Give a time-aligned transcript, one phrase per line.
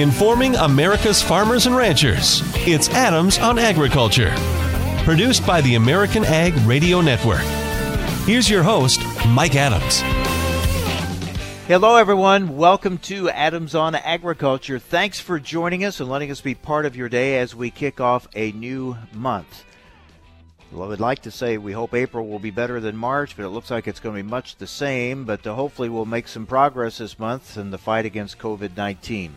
[0.00, 2.42] informing America's farmers and ranchers.
[2.66, 4.32] It's Adams on Agriculture,
[5.04, 7.42] produced by the American Ag Radio Network.
[8.24, 10.00] Here's your host, Mike Adams.
[11.66, 12.56] Hello, everyone.
[12.56, 14.78] Welcome to Adams on Agriculture.
[14.78, 18.00] Thanks for joining us and letting us be part of your day as we kick
[18.00, 19.64] off a new month.
[20.70, 23.44] Well, I would like to say we hope April will be better than March, but
[23.44, 25.24] it looks like it's going to be much the same.
[25.24, 29.34] But uh, hopefully, we'll make some progress this month in the fight against COVID 19.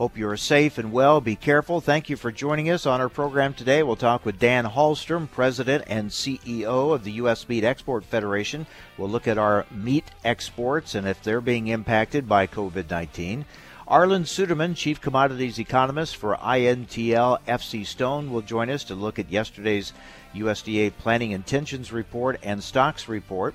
[0.00, 1.20] Hope you are safe and well.
[1.20, 1.82] Be careful.
[1.82, 3.82] Thank you for joining us on our program today.
[3.82, 7.46] We'll talk with Dan Hallstrom, President and CEO of the U.S.
[7.46, 8.66] Meat Export Federation.
[8.96, 13.44] We'll look at our meat exports and if they're being impacted by COVID 19.
[13.86, 19.30] Arlan Suderman, Chief Commodities Economist for INTL FC Stone, will join us to look at
[19.30, 19.92] yesterday's
[20.34, 23.54] USDA Planting Intentions Report and Stocks Report.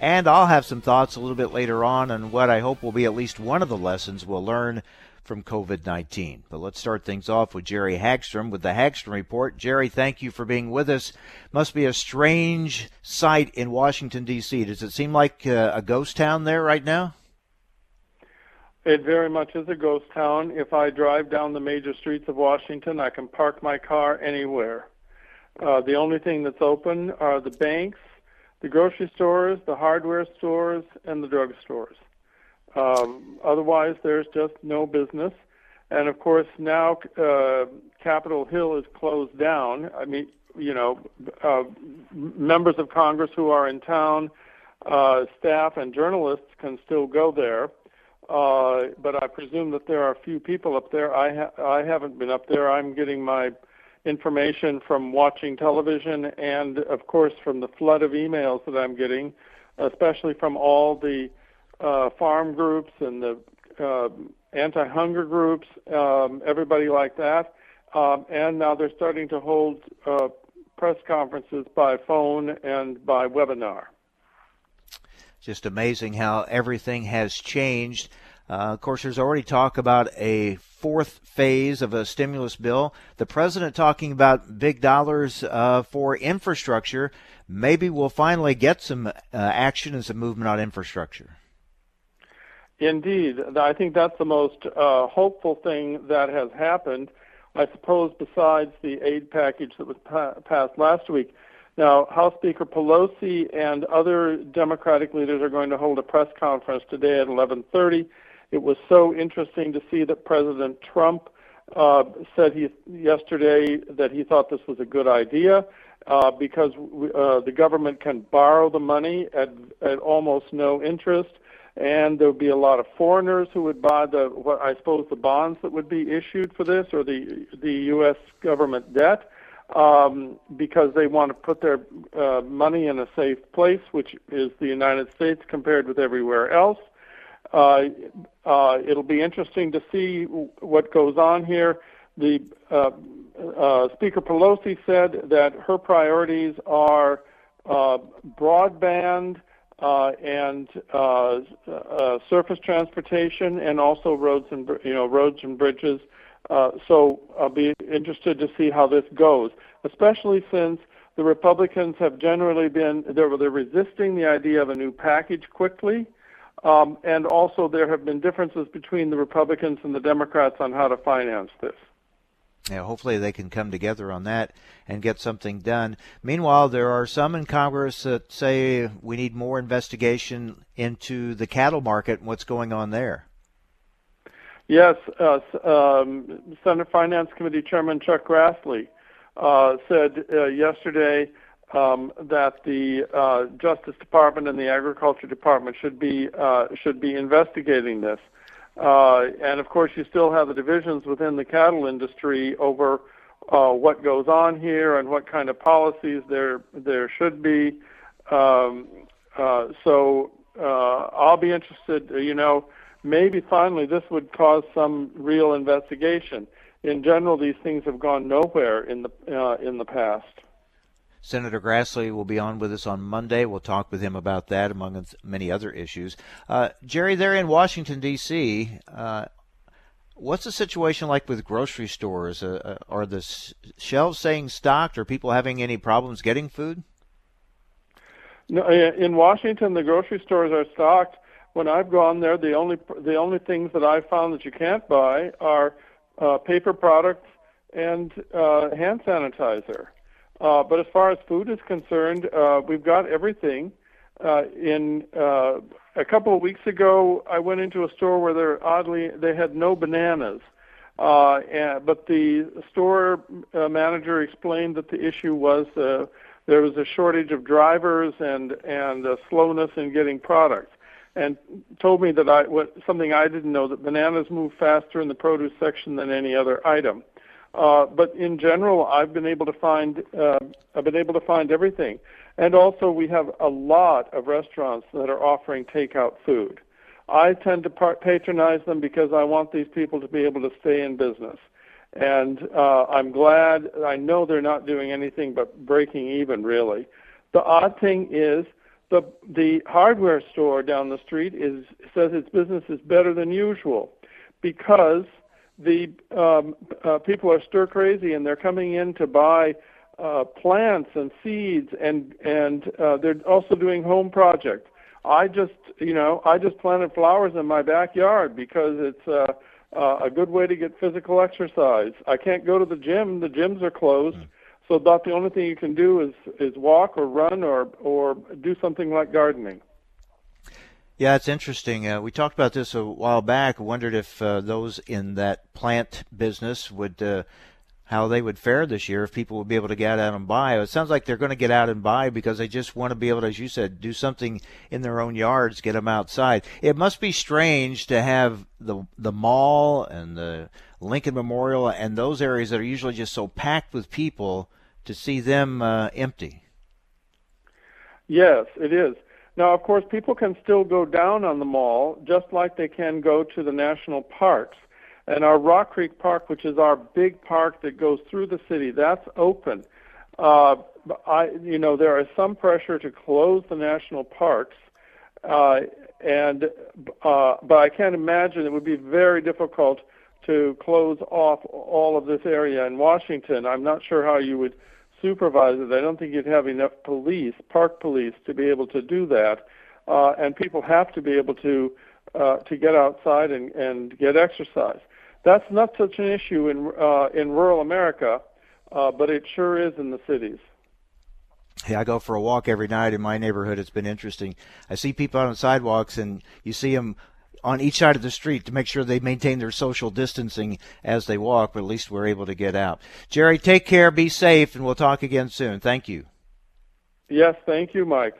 [0.00, 2.92] And I'll have some thoughts a little bit later on on what I hope will
[2.92, 4.84] be at least one of the lessons we'll learn
[5.30, 6.42] from COVID 19.
[6.50, 9.56] But let's start things off with Jerry Hagstrom with the Hagstrom Report.
[9.56, 11.12] Jerry, thank you for being with us.
[11.52, 14.64] Must be a strange sight in Washington, D.C.
[14.64, 17.14] Does it seem like uh, a ghost town there right now?
[18.84, 20.50] It very much is a ghost town.
[20.50, 24.88] If I drive down the major streets of Washington, I can park my car anywhere.
[25.64, 28.00] Uh, the only thing that's open are the banks,
[28.62, 31.94] the grocery stores, the hardware stores, and the drug stores.
[32.76, 35.32] Um, otherwise, there's just no business.
[35.90, 37.66] And of course, now uh,
[38.02, 39.90] Capitol Hill is closed down.
[39.96, 41.00] I mean, you know,
[41.42, 41.64] uh,
[42.12, 44.30] members of Congress who are in town,
[44.86, 47.70] uh, staff, and journalists can still go there.
[48.28, 51.14] Uh, but I presume that there are few people up there.
[51.14, 52.70] I ha- I haven't been up there.
[52.70, 53.50] I'm getting my
[54.04, 59.32] information from watching television and, of course, from the flood of emails that I'm getting,
[59.78, 61.28] especially from all the
[61.80, 63.38] uh, farm groups and the
[63.78, 64.08] uh,
[64.52, 67.54] anti-hunger groups, um, everybody like that.
[67.94, 70.28] Um, and now they're starting to hold uh,
[70.76, 73.84] press conferences by phone and by webinar.
[75.40, 78.08] Just amazing how everything has changed.
[78.48, 82.92] Uh, of course, there's already talk about a fourth phase of a stimulus bill.
[83.16, 87.12] The president talking about big dollars uh, for infrastructure.
[87.48, 91.36] Maybe we'll finally get some uh, action and some movement on infrastructure.
[92.80, 93.36] Indeed.
[93.56, 97.10] I think that's the most uh, hopeful thing that has happened.
[97.54, 101.34] I suppose besides the aid package that was pa- passed last week.
[101.76, 106.84] Now, House Speaker Pelosi and other Democratic leaders are going to hold a press conference
[106.90, 108.06] today at 11:30
[108.50, 111.28] it was so interesting to see that President Trump
[111.76, 112.04] uh,
[112.34, 115.64] said he yesterday that he thought this was a good idea
[116.08, 116.72] uh, because
[117.14, 119.50] uh, the government can borrow the money at,
[119.82, 121.30] at almost no interest,
[121.76, 125.06] and there would be a lot of foreigners who would buy the what I suppose
[125.08, 128.16] the bonds that would be issued for this or the the U.S.
[128.40, 129.30] government debt.
[129.76, 131.78] Um, because they want to put their
[132.18, 136.78] uh, money in a safe place, which is the United States compared with everywhere else.
[137.52, 137.84] Uh,
[138.44, 141.78] uh, it'll be interesting to see what goes on here.
[142.18, 142.90] The uh,
[143.56, 147.22] uh, Speaker Pelosi said that her priorities are
[147.66, 147.98] uh,
[148.38, 149.40] broadband
[149.80, 156.00] uh, and uh, uh, surface transportation, and also roads and you know roads and bridges.
[156.48, 159.50] Uh, so I'll be interested to see how this goes,
[159.84, 160.80] especially since
[161.16, 166.06] the Republicans have generally been they're, they're resisting the idea of a new package quickly.
[166.62, 170.88] Um, and also, there have been differences between the Republicans and the Democrats on how
[170.88, 171.74] to finance this.
[172.70, 174.52] Yeah, hopefully they can come together on that
[174.86, 175.96] and get something done.
[176.22, 181.80] Meanwhile, there are some in Congress that say we need more investigation into the cattle
[181.80, 183.26] market and what's going on there.
[184.68, 188.86] Yes, uh, um, Senate Finance Committee Chairman Chuck Grassley
[189.36, 191.28] uh, said uh, yesterday
[191.72, 197.16] um, that the uh, Justice Department and the Agriculture Department should be uh, should be
[197.16, 198.20] investigating this.
[198.80, 203.00] Uh, and of course, you still have the divisions within the cattle industry over
[203.50, 207.76] uh, what goes on here and what kind of policies there there should be.
[208.30, 208.88] Um,
[209.36, 212.10] uh, so uh, I'll be interested.
[212.10, 212.64] You know,
[213.02, 216.46] maybe finally this would cause some real investigation.
[216.82, 220.26] In general, these things have gone nowhere in the in the past.
[221.22, 223.44] Senator Grassley will be on with us on Monday.
[223.44, 226.16] We'll talk with him about that, among many other issues.
[226.48, 229.26] Uh, Jerry, there in Washington, D.C., uh,
[230.14, 232.42] what's the situation like with grocery stores?
[232.42, 233.22] Uh, uh are the
[233.76, 234.96] shelves staying stocked?
[234.96, 236.82] Are people having any problems getting food?
[238.48, 241.16] No, in Washington, the grocery stores are stocked.
[241.52, 244.86] when I've gone there, the only the only things that I've found that you can't
[244.88, 245.74] buy are
[246.18, 247.26] uh, paper products
[247.72, 249.86] and uh, hand sanitizer.
[250.40, 253.72] Uh, but as far as food is concerned, uh, we've got everything.
[254.24, 255.60] Uh, in uh,
[255.96, 259.54] a couple of weeks ago, I went into a store where they oddly they had
[259.54, 260.40] no bananas.
[260.98, 263.20] Uh, and, but the store
[263.54, 266.04] uh, manager explained that the issue was uh,
[266.46, 270.72] there was a shortage of drivers and and uh, slowness in getting products,
[271.16, 271.38] and
[271.80, 275.14] told me that I what something I didn't know that bananas move faster in the
[275.14, 276.98] produce section than any other item.
[276.98, 277.19] Uh,
[277.52, 280.38] but in general, I've been able to find uh,
[280.74, 281.98] I've been able to find everything,
[282.38, 286.60] and also we have a lot of restaurants that are offering takeout food.
[287.08, 290.50] I tend to part- patronize them because I want these people to be able to
[290.60, 291.38] stay in business,
[291.94, 293.70] and uh, I'm glad.
[293.84, 296.44] I know they're not doing anything but breaking even.
[296.44, 296.86] Really,
[297.32, 298.46] the odd thing is
[298.90, 301.64] the the hardware store down the street is
[301.94, 303.92] says its business is better than usual
[304.40, 305.04] because
[305.62, 309.54] the um, uh, people are stir crazy and they're coming in to buy
[309.98, 314.70] uh, plants and seeds and and uh, they're also doing home projects.
[315.04, 319.32] I just you know I just planted flowers in my backyard because it's uh,
[319.76, 321.92] uh, a good way to get physical exercise.
[322.06, 324.16] I can't go to the gym; the gyms are closed.
[324.16, 324.26] Mm.
[324.68, 328.16] So about the only thing you can do is is walk or run or or
[328.40, 329.60] do something like gardening.
[331.00, 331.88] Yeah, it's interesting.
[331.88, 333.58] Uh, we talked about this a while back.
[333.58, 337.22] Wondered if uh, those in that plant business would uh,
[337.84, 340.28] how they would fare this year if people would be able to get out and
[340.28, 340.60] buy.
[340.60, 342.96] It sounds like they're going to get out and buy because they just want to
[342.96, 346.44] be able to, as you said, do something in their own yards, get them outside.
[346.60, 350.50] It must be strange to have the the mall and the
[350.82, 354.50] Lincoln Memorial and those areas that are usually just so packed with people
[354.84, 356.42] to see them uh, empty.
[358.06, 358.96] Yes, it is.
[359.36, 363.00] Now, of course, people can still go down on the mall just like they can
[363.00, 364.56] go to the national parks.
[365.06, 368.70] And our Rock Creek Park, which is our big park that goes through the city,
[368.70, 369.64] that's open.
[370.18, 370.56] Uh,
[371.06, 374.56] I, you know, there is some pressure to close the national parks,
[375.24, 375.60] uh,
[376.00, 376.44] and
[377.02, 379.80] uh, but I can't imagine it would be very difficult
[380.26, 383.46] to close off all of this area in Washington.
[383.46, 384.54] I'm not sure how you would
[385.00, 385.70] supervisors.
[385.72, 389.46] I don't think you'd have enough police, park police, to be able to do that.
[389.88, 391.72] Uh, and people have to be able to
[392.14, 394.80] uh, to get outside and, and get exercise.
[395.24, 398.20] That's not such an issue in uh, in rural America,
[398.72, 400.38] uh, but it sure is in the cities.
[401.68, 403.58] Yeah, I go for a walk every night in my neighborhood.
[403.58, 404.34] It's been interesting.
[404.70, 406.96] I see people out on sidewalks, and you see them
[407.42, 411.06] on each side of the street to make sure they maintain their social distancing as
[411.06, 412.80] they walk, but at least we're able to get out.
[413.08, 415.60] Jerry, take care, be safe, and we'll talk again soon.
[415.60, 416.06] Thank you.
[417.08, 418.14] Yes, thank you, Mike.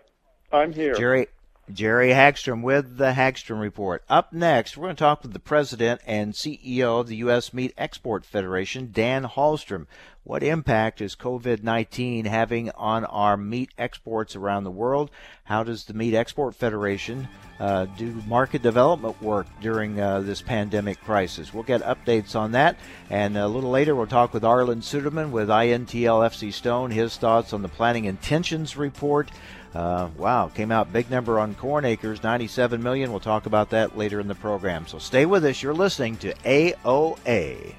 [0.53, 0.95] I'm here.
[0.95, 1.29] Jerry
[1.73, 4.03] Jerry Hagstrom with the Hagstrom Report.
[4.09, 7.53] Up next, we're going to talk with the president and CEO of the U.S.
[7.53, 9.87] Meat Export Federation, Dan Hallstrom.
[10.23, 15.11] What impact is COVID 19 having on our meat exports around the world?
[15.45, 17.27] How does the Meat Export Federation
[17.59, 21.55] uh, do market development work during uh, this pandemic crisis?
[21.55, 22.77] We'll get updates on that.
[23.09, 27.53] And a little later, we'll talk with Arlan Suderman with INTL FC Stone, his thoughts
[27.53, 29.31] on the Planting Intentions Report.
[29.75, 33.11] Uh, wow, came out big number on corn acres, 97 million.
[33.11, 34.87] We'll talk about that later in the program.
[34.87, 35.63] So stay with us.
[35.63, 37.75] You're listening to AOA.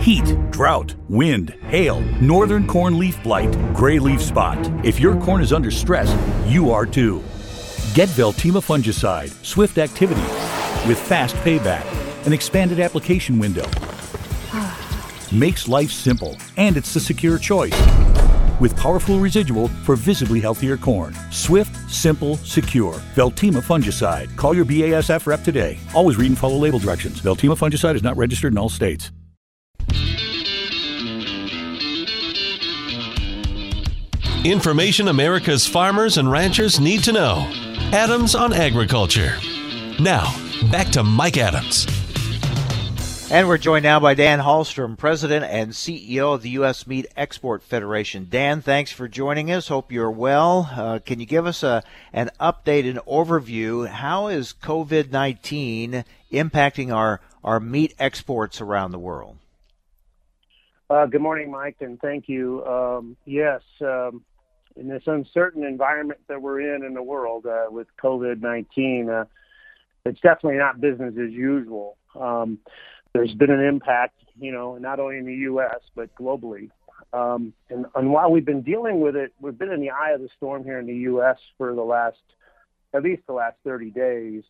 [0.00, 4.58] Heat, drought, wind, hail, northern corn leaf blight, gray leaf spot.
[4.84, 6.14] If your corn is under stress,
[6.50, 7.22] you are too.
[7.94, 10.22] Get Veltyma fungicide, swift activity
[10.86, 11.84] with fast payback,
[12.26, 13.68] an expanded application window.
[15.32, 17.78] Makes life simple, and it's the secure choice.
[18.60, 21.14] With powerful residual for visibly healthier corn.
[21.30, 22.94] Swift, simple, secure.
[23.14, 24.34] Veltyma fungicide.
[24.36, 25.78] Call your BASF rep today.
[25.94, 27.20] Always read and follow label directions.
[27.20, 29.10] Veltyma fungicide is not registered in all states.
[34.44, 37.46] Information America's farmers and ranchers need to know.
[37.92, 39.36] Adams on Agriculture.
[40.00, 40.34] Now,
[40.70, 41.86] back to Mike Adams.
[43.32, 46.86] And we're joined now by Dan Hallstrom, President and CEO of the U.S.
[46.86, 48.26] Meat Export Federation.
[48.28, 49.68] Dan, thanks for joining us.
[49.68, 50.68] Hope you're well.
[50.72, 53.86] Uh, can you give us a an update and overview?
[53.86, 59.38] How is COVID 19 impacting our, our meat exports around the world?
[60.90, 62.66] Uh, good morning, Mike, and thank you.
[62.66, 64.24] Um, yes, um,
[64.74, 69.24] in this uncertain environment that we're in in the world uh, with COVID 19, uh,
[70.04, 71.96] it's definitely not business as usual.
[72.18, 72.58] Um,
[73.12, 75.80] there's been an impact, you know, not only in the U.S.
[75.94, 76.70] but globally.
[77.12, 80.20] Um, and, and while we've been dealing with it, we've been in the eye of
[80.20, 81.38] the storm here in the U.S.
[81.58, 82.18] for the last,
[82.94, 84.44] at least the last 30 days.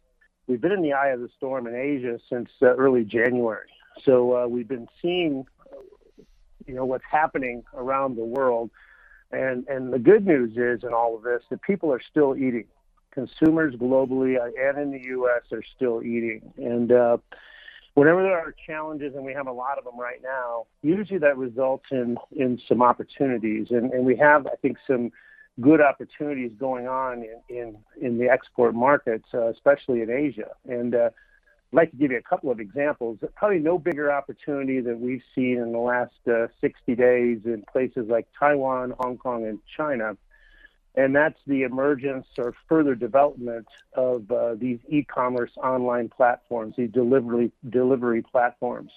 [0.47, 3.69] We've been in the eye of the storm in Asia since uh, early January.
[4.05, 5.47] So uh, we've been seeing,
[6.67, 8.71] you know, what's happening around the world.
[9.33, 12.67] And, and the good news is in all of this that people are still eating.
[13.13, 15.43] Consumers globally uh, and in the U.S.
[15.53, 16.53] are still eating.
[16.57, 17.19] And, uh,
[17.95, 21.37] whenever there are challenges, and we have a lot of them right now, usually that
[21.37, 25.11] results in in some opportunities, and and we have I think some
[25.61, 30.95] good opportunities going on in in, in the export markets, uh, especially in Asia, and.
[30.95, 31.11] Uh,
[31.73, 33.19] I'd like to give you a couple of examples.
[33.37, 38.09] Probably no bigger opportunity than we've seen in the last uh, 60 days in places
[38.09, 40.17] like Taiwan, Hong Kong, and China
[40.95, 47.53] and that's the emergence or further development of uh, these e-commerce online platforms, these delivery
[47.69, 48.91] delivery platforms,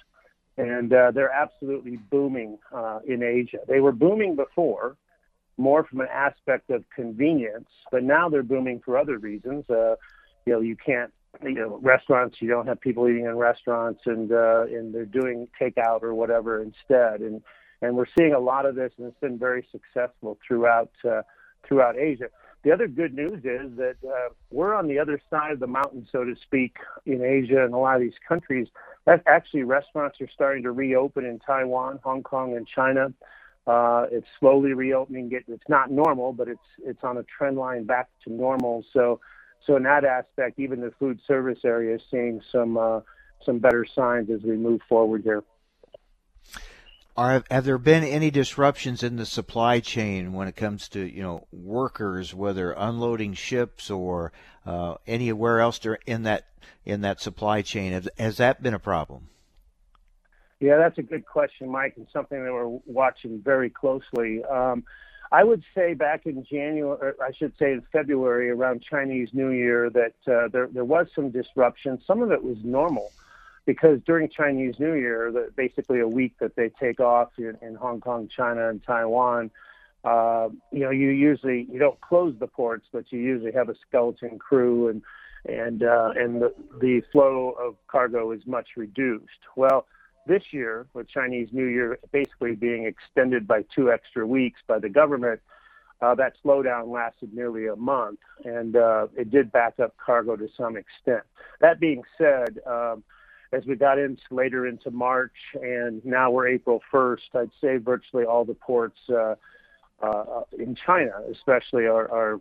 [0.57, 3.59] and uh, they're absolutely booming uh, in Asia.
[3.67, 4.97] They were booming before,
[5.57, 9.69] more from an aspect of convenience, but now they're booming for other reasons.
[9.69, 9.95] Uh,
[10.45, 11.13] you know, you can't.
[11.41, 12.37] You know, restaurants.
[12.41, 16.61] You don't have people eating in restaurants, and uh, and they're doing takeout or whatever
[16.61, 17.21] instead.
[17.21, 17.41] And
[17.81, 21.23] and we're seeing a lot of this, and it's been very successful throughout uh,
[21.67, 22.29] throughout Asia.
[22.63, 26.07] The other good news is that uh, we're on the other side of the mountain,
[26.11, 28.67] so to speak, in Asia and a lot of these countries.
[29.05, 33.13] That actually, restaurants are starting to reopen in Taiwan, Hong Kong, and China.
[33.67, 35.29] Uh, it's slowly reopening.
[35.31, 38.85] It's not normal, but it's it's on a trend line back to normal.
[38.93, 39.19] So,
[39.65, 43.01] so in that aspect, even the food service area is seeing some uh,
[43.45, 45.43] some better signs as we move forward here.
[47.15, 51.21] Are, have there been any disruptions in the supply chain when it comes to you
[51.21, 54.31] know workers, whether unloading ships or
[54.65, 56.47] uh, anywhere else in that
[56.85, 57.91] in that supply chain?
[57.91, 59.29] Has, has that been a problem?
[60.59, 64.43] Yeah, that's a good question, Mike, and something that we're watching very closely.
[64.45, 64.83] Um,
[65.31, 69.91] I would say back in January, I should say in February, around Chinese New Year,
[69.91, 72.01] that uh, there there was some disruption.
[72.07, 73.11] Some of it was normal
[73.65, 77.75] because during Chinese New Year, the, basically a week that they take off in, in
[77.75, 79.51] Hong Kong, China, and Taiwan,
[80.03, 83.75] uh, you know, you usually you don't close the ports, but you usually have a
[83.87, 85.01] skeleton crew, and
[85.45, 89.29] and uh, and the the flow of cargo is much reduced.
[89.55, 89.87] Well,
[90.27, 94.89] this year, with Chinese New Year basically being extended by two extra weeks by the
[94.89, 95.39] government,
[96.01, 100.49] uh, that slowdown lasted nearly a month, and uh, it did back up cargo to
[100.57, 101.23] some extent.
[101.61, 102.59] That being said.
[102.67, 103.03] Um,
[103.53, 105.31] as we got into later into March
[105.61, 109.35] and now we're April 1st, I'd say virtually all the ports uh,
[110.01, 112.39] uh, in China, especially, are, are,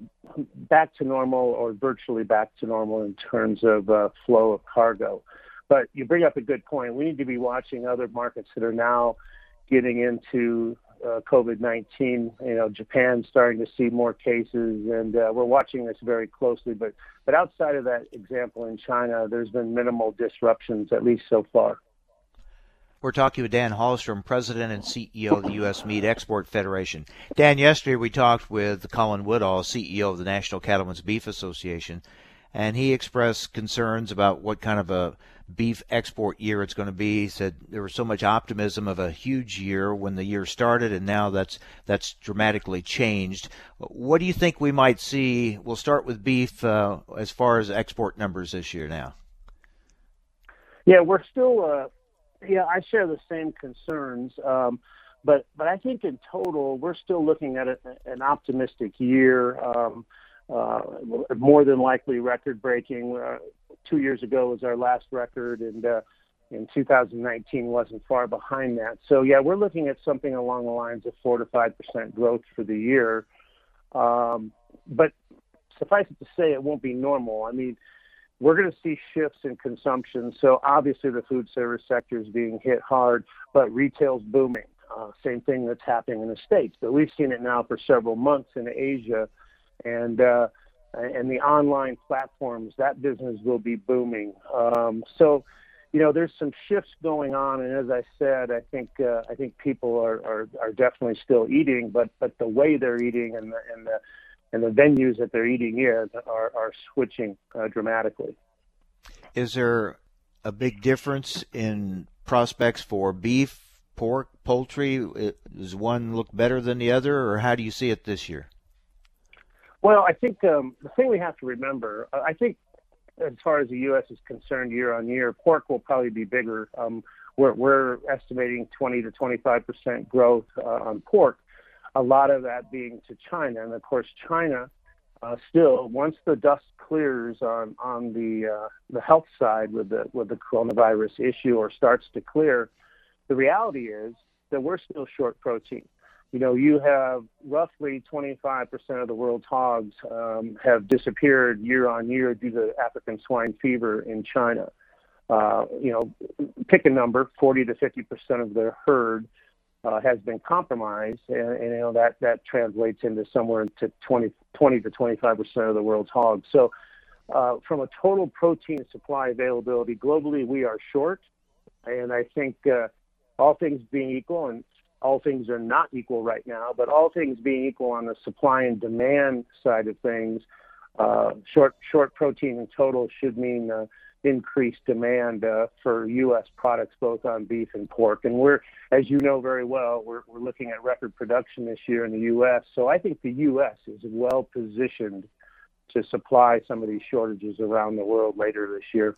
[0.68, 5.22] back to normal or virtually back to normal in terms of uh, flow of cargo.
[5.68, 6.94] But you bring up a good point.
[6.94, 9.16] We need to be watching other markets that are now
[9.70, 12.32] getting into uh, COVID 19.
[12.44, 16.74] You know, Japan's starting to see more cases, and uh, we're watching this very closely.
[16.74, 16.94] But,
[17.24, 21.78] but outside of that example in China, there's been minimal disruptions, at least so far.
[23.02, 25.84] We're talking with Dan Hallstrom, President and CEO of the U.S.
[25.84, 27.04] Meat Export Federation.
[27.34, 32.02] Dan, yesterday we talked with Colin Woodall, CEO of the National Cattlemen's Beef Association,
[32.54, 35.16] and he expressed concerns about what kind of a
[35.54, 37.22] beef export year it's going to be.
[37.22, 40.92] He said there was so much optimism of a huge year when the year started,
[40.92, 43.48] and now that's that's dramatically changed.
[43.78, 45.58] What do you think we might see?
[45.58, 48.88] We'll start with beef uh, as far as export numbers this year.
[48.88, 49.14] Now,
[50.84, 51.64] yeah, we're still.
[51.64, 51.88] Uh,
[52.48, 54.32] yeah, I share the same concerns.
[54.44, 54.80] Um,
[55.24, 59.62] but but I think in total we're still looking at a, an optimistic year.
[59.62, 60.04] Um,
[61.36, 63.16] more than likely record breaking.
[63.16, 63.38] Uh,
[63.88, 66.00] two years ago was our last record, and uh,
[66.50, 68.98] in 2019 wasn't far behind that.
[69.08, 72.42] So yeah, we're looking at something along the lines of four to five percent growth
[72.54, 73.26] for the year.
[73.94, 74.52] Um,
[74.86, 75.12] but
[75.78, 77.44] suffice it to say, it won't be normal.
[77.44, 77.76] I mean,
[78.40, 80.34] we're going to see shifts in consumption.
[80.40, 84.64] So obviously, the food service sector is being hit hard, but retail's booming.
[84.94, 88.16] Uh, same thing that's happening in the states, but we've seen it now for several
[88.16, 89.26] months in Asia
[89.84, 90.48] and uh,
[90.94, 94.34] and the online platforms that business will be booming.
[94.54, 95.44] Um, so,
[95.92, 99.34] you know, there's some shifts going on, and as I said, I think uh, I
[99.34, 103.52] think people are, are are definitely still eating, but but the way they're eating and
[103.52, 104.00] the and the
[104.52, 108.34] and the venues that they're eating in are are switching uh, dramatically.
[109.34, 109.98] Is there
[110.44, 113.60] a big difference in prospects for beef,
[113.96, 115.06] pork, poultry?
[115.54, 118.48] Does one look better than the other, or how do you see it this year?
[119.82, 122.56] Well, I think um, the thing we have to remember, uh, I think
[123.24, 124.04] as far as the U.S.
[124.10, 126.68] is concerned, year on year, pork will probably be bigger.
[126.78, 127.02] Um,
[127.36, 131.38] we're, we're estimating 20 to 25 percent growth uh, on pork.
[131.94, 134.70] A lot of that being to China, and of course, China
[135.22, 140.04] uh, still once the dust clears on on the uh, the health side with the
[140.12, 142.70] with the coronavirus issue or starts to clear,
[143.28, 144.14] the reality is
[144.50, 145.86] that we're still short protein.
[146.32, 152.08] You know, you have roughly 25% of the world's hogs um, have disappeared year on
[152.08, 154.70] year due to African swine fever in China.
[155.28, 159.28] Uh, you know, pick a number, 40 to 50% of the herd
[159.84, 164.30] uh, has been compromised, and, and, you know that that translates into somewhere into 20,
[164.54, 166.46] 20 to 25 percent of the world's hogs.
[166.52, 166.70] So,
[167.34, 171.20] uh, from a total protein supply availability globally, we are short,
[171.84, 172.88] and I think uh,
[173.38, 174.62] all things being equal, and
[175.02, 178.62] all things are not equal right now, but all things being equal on the supply
[178.62, 180.42] and demand side of things,
[180.98, 183.86] uh, short short protein in total should mean uh,
[184.24, 186.44] increased demand uh, for U.S.
[186.56, 188.24] products, both on beef and pork.
[188.24, 192.04] And we're, as you know very well, we're, we're looking at record production this year
[192.04, 192.62] in the U.S.
[192.74, 193.76] So I think the U.S.
[193.86, 195.28] is well positioned
[195.88, 199.16] to supply some of these shortages around the world later this year.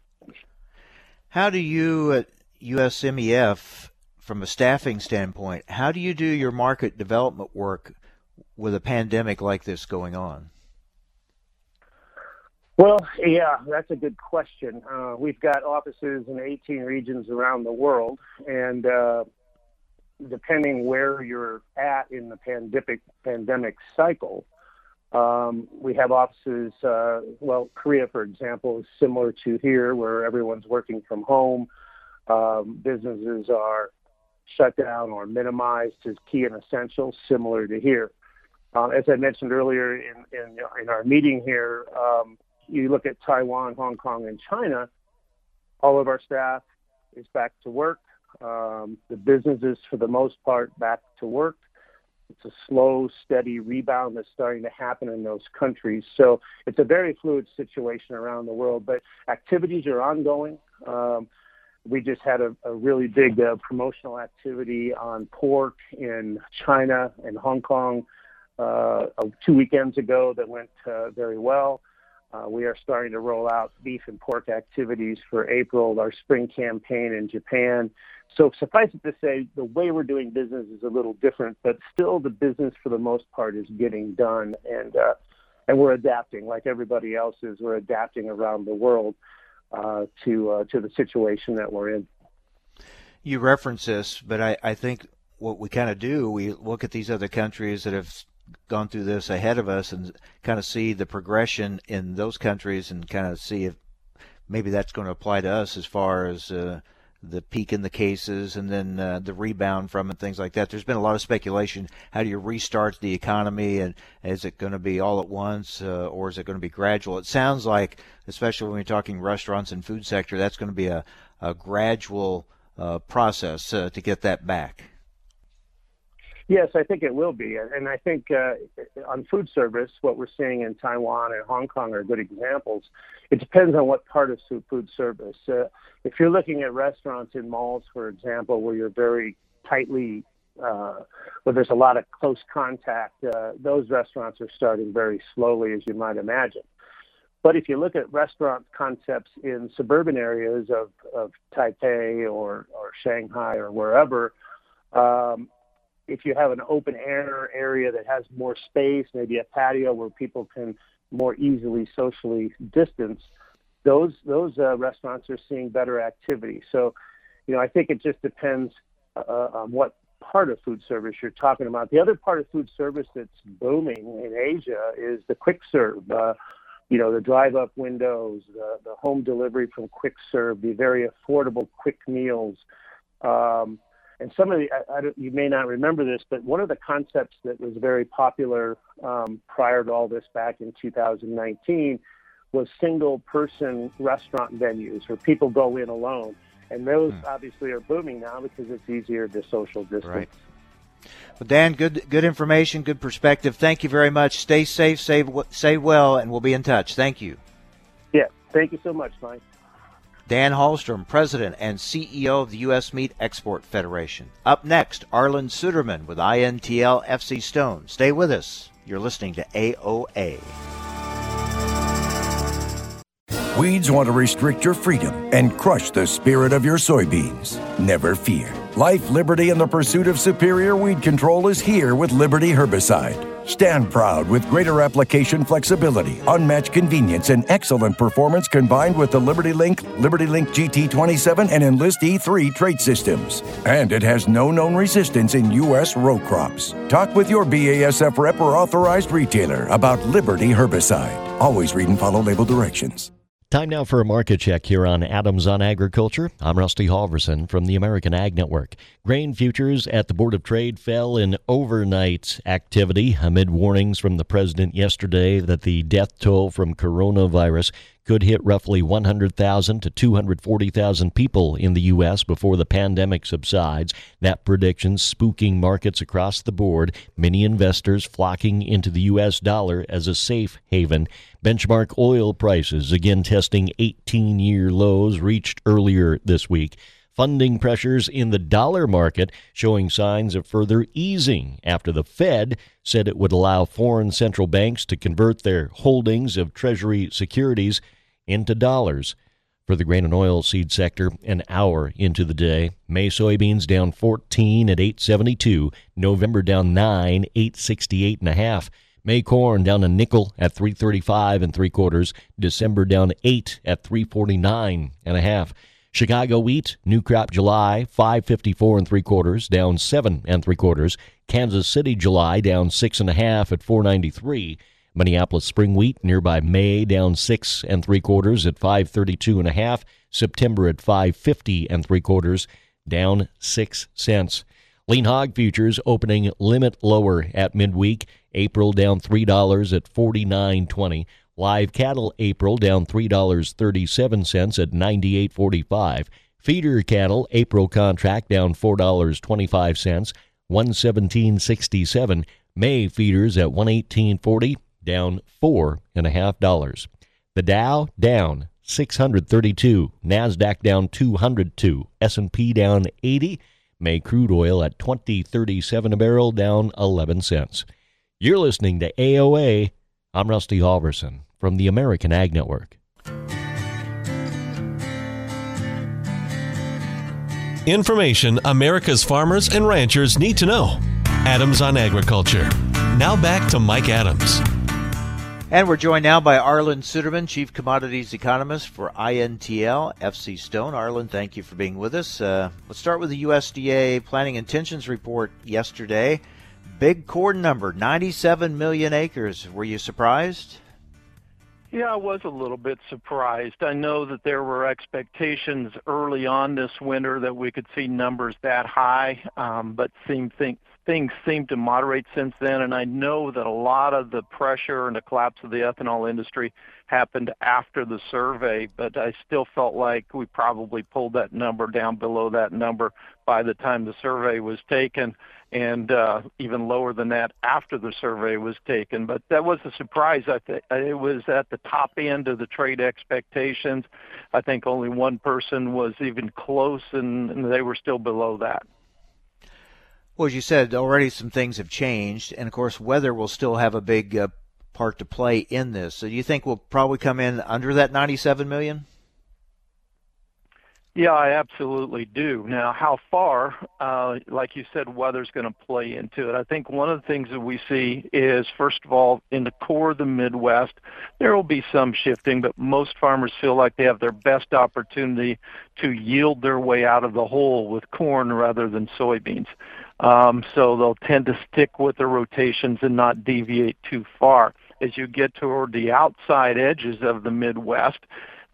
[1.29, 2.29] How do you at
[2.63, 3.91] USMEF,
[4.25, 7.93] from a staffing standpoint, how do you do your market development work
[8.57, 10.49] with a pandemic like this going on?
[12.79, 14.83] Well, yeah, that's a good question.
[14.91, 19.25] Uh, we've got offices in 18 regions around the world, and uh,
[20.29, 24.45] depending where you're at in the pandemic pandemic cycle,
[25.13, 26.73] um, we have offices.
[26.83, 31.69] Uh, well, Korea, for example, is similar to here, where everyone's working from home.
[32.27, 33.91] Um, businesses are
[34.57, 38.11] shut down or minimized as key and essential, similar to here.
[38.75, 42.37] Um, as I mentioned earlier in, in, in our meeting here, um,
[42.69, 44.89] you look at Taiwan, Hong Kong, and China,
[45.81, 46.63] all of our staff
[47.15, 48.01] is back to work.
[48.41, 51.57] Um, the businesses, for the most part, back to work.
[52.31, 56.03] It's a slow, steady rebound that's starting to happen in those countries.
[56.17, 60.59] So it's a very fluid situation around the world, but activities are ongoing.
[60.87, 61.29] Um,
[61.89, 67.37] we just had a, a really big uh, promotional activity on pork in China and
[67.37, 68.07] Hong Kong
[68.59, 69.07] uh,
[69.45, 71.81] two weekends ago that went uh, very well.
[72.33, 76.49] Uh, we are starting to roll out beef and pork activities for April, our spring
[76.49, 77.91] campaign in Japan.
[78.37, 81.79] So suffice it to say, the way we're doing business is a little different, but
[81.93, 85.15] still the business for the most part is getting done, and uh,
[85.69, 87.59] and we're adapting like everybody else is.
[87.61, 89.15] We're adapting around the world
[89.73, 92.07] uh, to uh, to the situation that we're in.
[93.23, 95.07] You reference this, but I, I think
[95.39, 98.25] what we kind of do, we look at these other countries that have
[98.69, 102.91] gone through this ahead of us and kind of see the progression in those countries
[102.91, 103.75] and kind of see if
[104.49, 106.81] maybe that's going to apply to us as far as uh,
[107.31, 110.71] the peak in the cases and then uh, the rebound from it, things like that.
[110.71, 111.89] There's been a lot of speculation.
[112.11, 115.83] How do you restart the economy, and is it going to be all at once,
[115.83, 117.19] uh, or is it going to be gradual?
[117.19, 120.87] It sounds like, especially when you're talking restaurants and food sector, that's going to be
[120.87, 121.05] a,
[121.41, 122.47] a gradual
[122.79, 124.85] uh, process uh, to get that back.
[126.47, 127.57] Yes, I think it will be.
[127.57, 128.55] And I think uh,
[129.09, 132.85] on food service, what we're seeing in Taiwan and Hong Kong are good examples.
[133.31, 135.37] It depends on what part of food service.
[135.49, 135.65] Uh,
[136.05, 140.23] if you're looking at restaurants in malls, for example, where you're very tightly,
[140.63, 141.01] uh,
[141.45, 145.81] where there's a lot of close contact, uh, those restaurants are starting very slowly, as
[145.87, 146.63] you might imagine.
[147.43, 152.91] But if you look at restaurant concepts in suburban areas of, of Taipei or, or
[153.03, 154.35] Shanghai or wherever,
[154.93, 155.49] um,
[156.07, 160.11] if you have an open air area that has more space, maybe a patio where
[160.11, 160.77] people can
[161.11, 163.21] more easily socially distance,
[163.85, 166.63] those those uh, restaurants are seeing better activity.
[166.73, 166.95] So,
[167.47, 168.73] you know, I think it just depends
[169.17, 171.91] uh, on what part of food service you're talking about.
[171.91, 173.29] The other part of food service that's
[173.61, 176.11] booming in Asia is the quick serve.
[176.11, 176.35] Uh,
[176.89, 181.09] you know, the drive up windows, the, the home delivery from quick serve, the very
[181.09, 182.57] affordable quick meals.
[183.23, 183.79] Um,
[184.21, 186.77] and some of the, I, I you may not remember this, but one of the
[186.77, 191.99] concepts that was very popular um, prior to all this back in 2019
[192.53, 196.37] was single person restaurant venues where people go in alone.
[196.71, 197.27] And those hmm.
[197.27, 200.07] obviously are booming now because it's easier to social distance.
[200.07, 200.29] Right.
[201.39, 203.57] Well, Dan, good good information, good perspective.
[203.57, 204.39] Thank you very much.
[204.39, 206.95] Stay safe, save, stay well, and we'll be in touch.
[206.95, 207.37] Thank you.
[208.13, 209.43] Yeah, thank you so much, Mike.
[210.27, 212.95] Dan Hallstrom, President and CEO of the U.S.
[212.95, 214.31] Meat Export Federation.
[214.47, 217.85] Up next, Arlan Suderman with INTL FC Stone.
[217.89, 218.71] Stay with us.
[218.87, 220.41] You're listening to AOA.
[223.59, 227.61] Weeds want to restrict your freedom and crush the spirit of your soybeans.
[227.79, 228.53] Never fear.
[228.77, 233.34] Life, liberty, and the pursuit of superior weed control is here with Liberty Herbicide.
[233.47, 239.53] Stand proud with greater application flexibility, unmatched convenience, and excellent performance combined with the Liberty
[239.53, 243.43] Link, Liberty Link GT27, and Enlist E3 trait systems.
[243.67, 245.97] And it has no known resistance in U.S.
[245.97, 246.75] row crops.
[246.89, 251.41] Talk with your BASF rep or authorized retailer about Liberty Herbicide.
[251.41, 253.11] Always read and follow label directions.
[253.55, 256.29] Time now for a market check here on Adams on Agriculture.
[256.41, 258.75] I'm Rusty Halverson from the American Ag Network.
[259.07, 264.25] Grain futures at the Board of Trade fell in overnight activity amid warnings from the
[264.25, 267.71] president yesterday that the death toll from coronavirus
[268.05, 272.23] could hit roughly 100,000 to 240,000 people in the U.S.
[272.23, 273.95] before the pandemic subsides.
[274.21, 279.41] That prediction spooking markets across the board, many investors flocking into the U.S.
[279.41, 281.09] dollar as a safe haven.
[281.45, 286.79] Benchmark oil prices again testing 18 year lows reached earlier this week.
[287.13, 293.07] Funding pressures in the dollar market showing signs of further easing after the Fed said
[293.07, 297.83] it would allow foreign central banks to convert their holdings of Treasury securities
[298.27, 299.15] into dollars.
[299.67, 303.93] For the grain and oil seed sector, an hour into the day, May soybeans down
[303.93, 308.71] 14 at 872, November down 9, 868 and a half.
[309.07, 314.93] May corn down a nickel at 335 and three quarters, December down 8 at 349
[315.05, 315.53] and a half.
[315.93, 320.97] Chicago wheat, new crop July, 554 and three quarters, down seven and three quarters.
[321.29, 324.59] Kansas City July down six and a half at 493.
[324.95, 329.85] Minneapolis spring wheat nearby May down six and three quarters at 532 and a half.
[330.11, 332.49] September at 550 and three quarters,
[332.89, 334.45] down six cents.
[334.89, 338.07] Lean hog futures opening limit lower at midweek.
[338.35, 341.07] April down three dollars at 49.20.
[341.37, 346.07] Live cattle April down $3.37 at 98.45.
[346.39, 350.13] Feeder cattle April contract down $4.25,
[350.53, 352.25] 117.67.
[352.55, 356.87] May feeders at 118.40, down four and a half dollars.
[357.35, 363.41] The Dow down 632, Nasdaq down 202, S&P down 80.
[363.81, 367.65] May crude oil at 20.37 a barrel, down 11 cents.
[368.21, 369.73] You're listening to AOA.
[370.15, 372.79] I'm Rusty Halverson from the American Ag Network.
[377.67, 380.79] Information America's farmers and ranchers need to know.
[381.07, 382.49] Adams on Agriculture.
[382.99, 384.41] Now back to Mike Adams.
[385.51, 390.75] And we're joined now by Arlan Suderman, Chief Commodities Economist for INTL FC Stone.
[390.75, 392.21] Arlan, thank you for being with us.
[392.21, 396.21] Uh, let's start with the USDA Planting Intentions Report yesterday.
[396.79, 399.49] Big corn number, 97 million acres.
[399.51, 400.59] Were you surprised?
[401.75, 403.63] Yeah, I was a little bit surprised.
[403.63, 408.37] I know that there were expectations early on this winter that we could see numbers
[408.43, 412.63] that high, um, but seem think, things seem to moderate since then.
[412.63, 416.09] And I know that a lot of the pressure and the collapse of the ethanol
[416.09, 416.53] industry
[416.87, 421.97] happened after the survey, but I still felt like we probably pulled that number down
[421.97, 422.93] below that number
[423.27, 425.17] by the time the survey was taken
[425.55, 429.07] and uh, even lower than that after the survey was taken.
[429.07, 430.25] But that was a surprise.
[430.27, 433.85] I think it was at the top end of the trade expectations.
[434.33, 438.65] I think only one person was even close, and, and they were still below that.
[440.17, 443.57] Well, as you said, already some things have changed, and of course, weather will still
[443.57, 444.29] have a big uh,
[444.73, 445.95] part to play in this.
[445.95, 448.87] So, do you think we'll probably come in under that 97 million?
[450.97, 452.45] Yeah, I absolutely do.
[452.47, 456.37] Now, how far, uh, like you said, weather's going to play into it.
[456.37, 459.51] I think one of the things that we see is, first of all, in the
[459.51, 460.75] core of the Midwest,
[461.19, 465.37] there will be some shifting, but most farmers feel like they have their best opportunity
[465.81, 469.49] to yield their way out of the hole with corn rather than soybeans.
[469.99, 474.55] Um, so they'll tend to stick with the rotations and not deviate too far.
[474.81, 477.99] As you get toward the outside edges of the Midwest,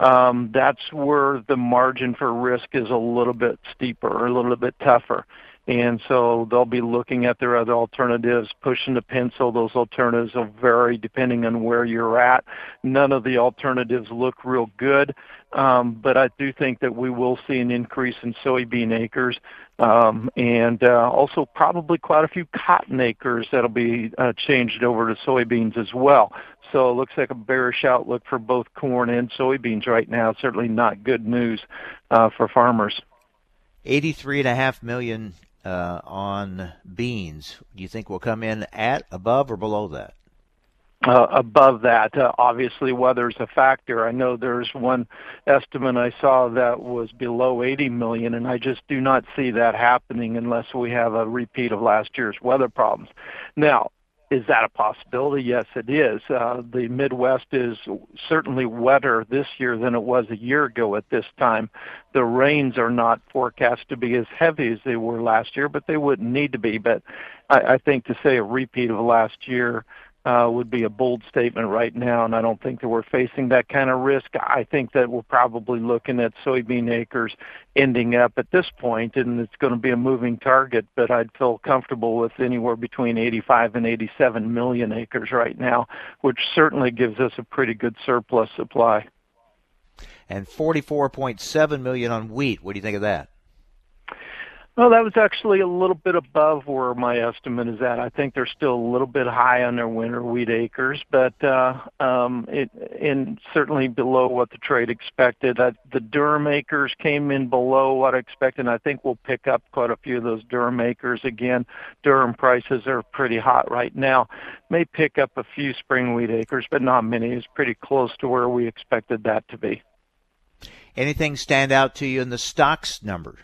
[0.00, 4.56] Um, that's where the margin for risk is a little bit steeper, or a little
[4.56, 5.26] bit tougher.
[5.68, 9.52] And so they'll be looking at their other alternatives, pushing the pencil.
[9.52, 12.44] Those alternatives will vary depending on where you're at.
[12.82, 15.14] None of the alternatives look real good,
[15.52, 19.38] um, but I do think that we will see an increase in soybean acres
[19.78, 25.14] um, and uh, also probably quite a few cotton acres that'll be uh, changed over
[25.14, 26.32] to soybeans as well.
[26.72, 30.34] So it looks like a bearish outlook for both corn and soybeans right now.
[30.40, 31.60] Certainly not good news
[32.10, 33.00] uh, for farmers.
[33.84, 37.58] Eighty-three and a half million uh, on beans.
[37.76, 40.14] Do you think we'll come in at, above, or below that?
[41.06, 42.16] uh, above that.
[42.16, 44.06] Uh, obviously, weather's a factor.
[44.06, 45.06] I know there's one
[45.46, 49.74] estimate I saw that was below 80 million, and I just do not see that
[49.74, 53.10] happening unless we have a repeat of last year's weather problems.
[53.56, 53.90] Now,
[54.30, 55.42] is that a possibility?
[55.42, 56.20] Yes, it is.
[56.30, 57.76] Uh, the Midwest is
[58.28, 61.68] certainly wetter this year than it was a year ago at this time.
[62.14, 65.88] The rains are not forecast to be as heavy as they were last year, but
[65.88, 66.78] they wouldn't need to be.
[66.78, 67.02] But
[67.48, 69.84] I, I think to say a repeat of last year
[70.22, 73.48] Uh, would be a bold statement right now, and I don't think that we're facing
[73.48, 74.26] that kind of risk.
[74.34, 77.34] I think that we're probably looking at soybean acres
[77.74, 81.30] ending up at this point, and it's going to be a moving target, but I'd
[81.38, 85.88] feel comfortable with anywhere between 85 and 87 million acres right now,
[86.20, 89.08] which certainly gives us a pretty good surplus supply.
[90.28, 92.62] And 44.7 million on wheat.
[92.62, 93.29] What do you think of that?
[94.80, 98.00] Well, that was actually a little bit above where my estimate is at.
[98.00, 101.74] I think they're still a little bit high on their winter wheat acres, but uh,
[102.02, 105.60] um, it and certainly below what the trade expected.
[105.60, 109.46] Uh, the durum acres came in below what I expected, and I think we'll pick
[109.46, 111.66] up quite a few of those durum acres again.
[112.02, 114.28] Durum prices are pretty hot right now.
[114.70, 117.32] May pick up a few spring wheat acres, but not many.
[117.32, 119.82] It's pretty close to where we expected that to be.
[120.96, 123.36] Anything stand out to you in the stocks number?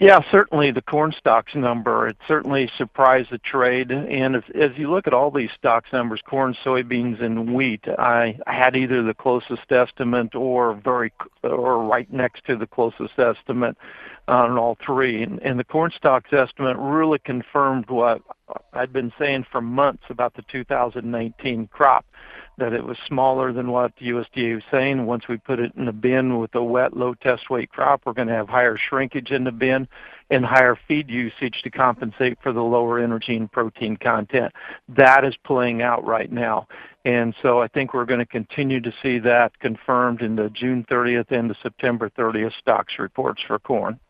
[0.00, 2.08] Yeah, certainly the corn stocks number.
[2.08, 3.92] It certainly surprised the trade.
[3.92, 8.36] And if, as you look at all these stocks numbers, corn, soybeans, and wheat, I,
[8.46, 11.12] had either the closest estimate or very
[11.44, 13.76] or right next to the closest estimate
[14.26, 15.22] on all three.
[15.22, 18.20] And, and the corn stocks estimate really confirmed what
[18.72, 22.04] I'd been saying for months about the 2019 crop
[22.58, 25.06] that it was smaller than what the USDA was saying.
[25.06, 28.12] Once we put it in the bin with a wet, low test weight crop, we're
[28.12, 29.88] going to have higher shrinkage in the bin
[30.30, 34.52] and higher feed usage to compensate for the lower energy and protein content.
[34.88, 36.68] That is playing out right now.
[37.04, 40.86] And so I think we're going to continue to see that confirmed in the June
[40.90, 44.00] 30th and the September 30th stocks reports for corn.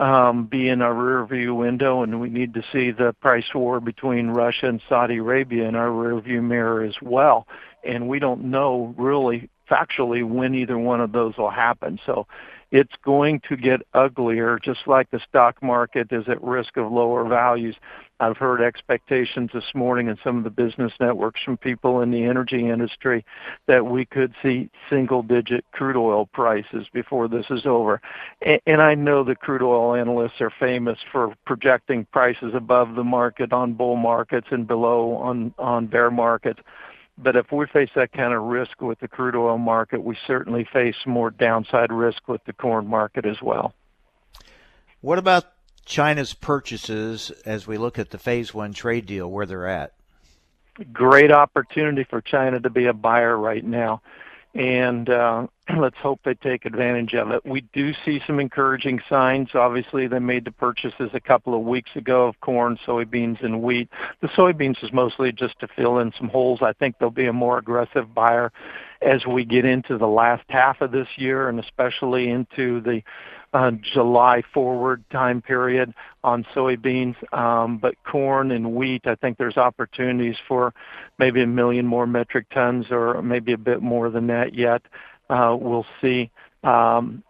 [0.00, 4.28] um, be in our rearview window, and we need to see the price war between
[4.28, 7.46] Russia and Saudi Arabia in our rearview mirror as well.
[7.84, 12.00] And we don't know really factually when either one of those will happen.
[12.04, 12.26] So
[12.74, 17.22] it's going to get uglier, just like the stock market is at risk of lower
[17.24, 17.76] values.
[18.18, 22.24] I've heard expectations this morning in some of the business networks from people in the
[22.24, 23.24] energy industry
[23.68, 28.00] that we could see single digit crude oil prices before this is over.
[28.66, 33.52] And I know the crude oil analysts are famous for projecting prices above the market
[33.52, 36.58] on bull markets and below on, on bear markets.
[37.16, 40.66] But if we face that kind of risk with the crude oil market, we certainly
[40.72, 43.72] face more downside risk with the corn market as well.
[45.00, 45.44] What about
[45.84, 49.92] China's purchases as we look at the phase one trade deal, where they're at?
[50.92, 54.02] Great opportunity for China to be a buyer right now
[54.54, 55.46] and uh,
[55.78, 57.44] let's hope they take advantage of it.
[57.44, 59.50] We do see some encouraging signs.
[59.54, 63.88] Obviously, they made the purchases a couple of weeks ago of corn, soybeans, and wheat.
[64.20, 66.60] The soybeans is mostly just to fill in some holes.
[66.62, 68.52] I think they'll be a more aggressive buyer
[69.00, 73.02] as we get into the last half of this year and especially into the
[73.52, 77.14] uh, July forward time period on soybeans.
[77.32, 80.74] Um, but corn and wheat, I think there's opportunities for
[81.18, 84.82] maybe a million more metric tons or maybe a bit more than that yet.
[85.28, 86.30] Uh, we'll see.
[86.62, 87.22] Um,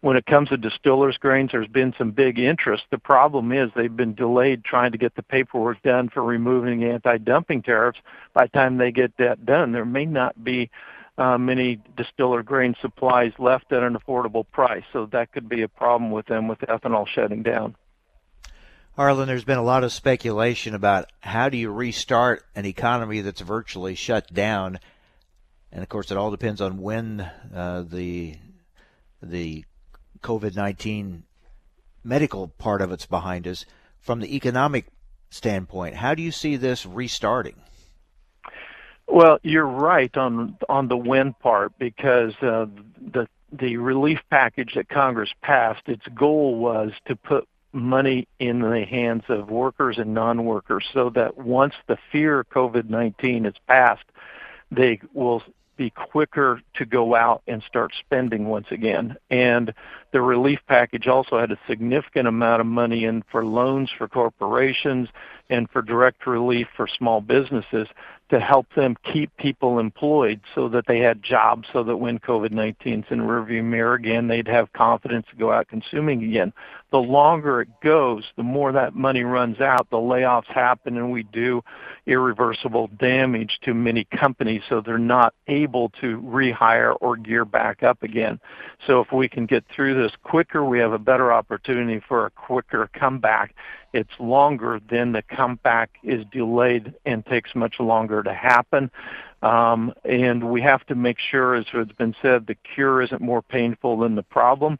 [0.00, 2.84] when it comes to distillers grains, there's been some big interest.
[2.90, 7.62] The problem is they've been delayed trying to get the paperwork done for removing anti-dumping
[7.62, 7.98] tariffs.
[8.32, 10.70] By the time they get that done, there may not be
[11.18, 14.84] uh, many distiller grain supplies left at an affordable price.
[14.92, 17.76] So that could be a problem with them with ethanol shutting down.
[18.96, 23.40] Arlan, there's been a lot of speculation about how do you restart an economy that's
[23.40, 24.78] virtually shut down,
[25.72, 28.36] and of course, it all depends on when uh, the
[29.22, 29.64] the
[30.22, 31.24] COVID nineteen
[32.02, 33.64] medical part of it's behind us.
[33.98, 34.86] From the economic
[35.28, 37.56] standpoint, how do you see this restarting?
[39.06, 42.66] Well, you're right on on the when part because uh,
[43.00, 48.84] the the relief package that Congress passed, its goal was to put money in the
[48.84, 54.04] hands of workers and non-workers so that once the fear of COVID-19 is passed,
[54.70, 55.42] they will
[55.80, 59.16] be quicker to go out and start spending once again.
[59.30, 59.72] And
[60.12, 65.08] the relief package also had a significant amount of money in for loans for corporations
[65.48, 67.88] and for direct relief for small businesses
[68.30, 73.00] to help them keep people employed so that they had jobs so that when COVID-19
[73.00, 76.52] is in rearview mirror again, they'd have confidence to go out consuming again.
[76.92, 81.24] The longer it goes, the more that money runs out, the layoffs happen and we
[81.24, 81.62] do
[82.06, 88.02] irreversible damage to many companies so they're not able to rehire or gear back up
[88.02, 88.38] again.
[88.86, 92.30] So if we can get through this quicker, we have a better opportunity for a
[92.30, 93.54] quicker comeback
[93.92, 98.90] it's longer, then the comeback is delayed and takes much longer to happen.
[99.42, 103.42] Um, and we have to make sure, as has been said, the cure isn't more
[103.42, 104.78] painful than the problem.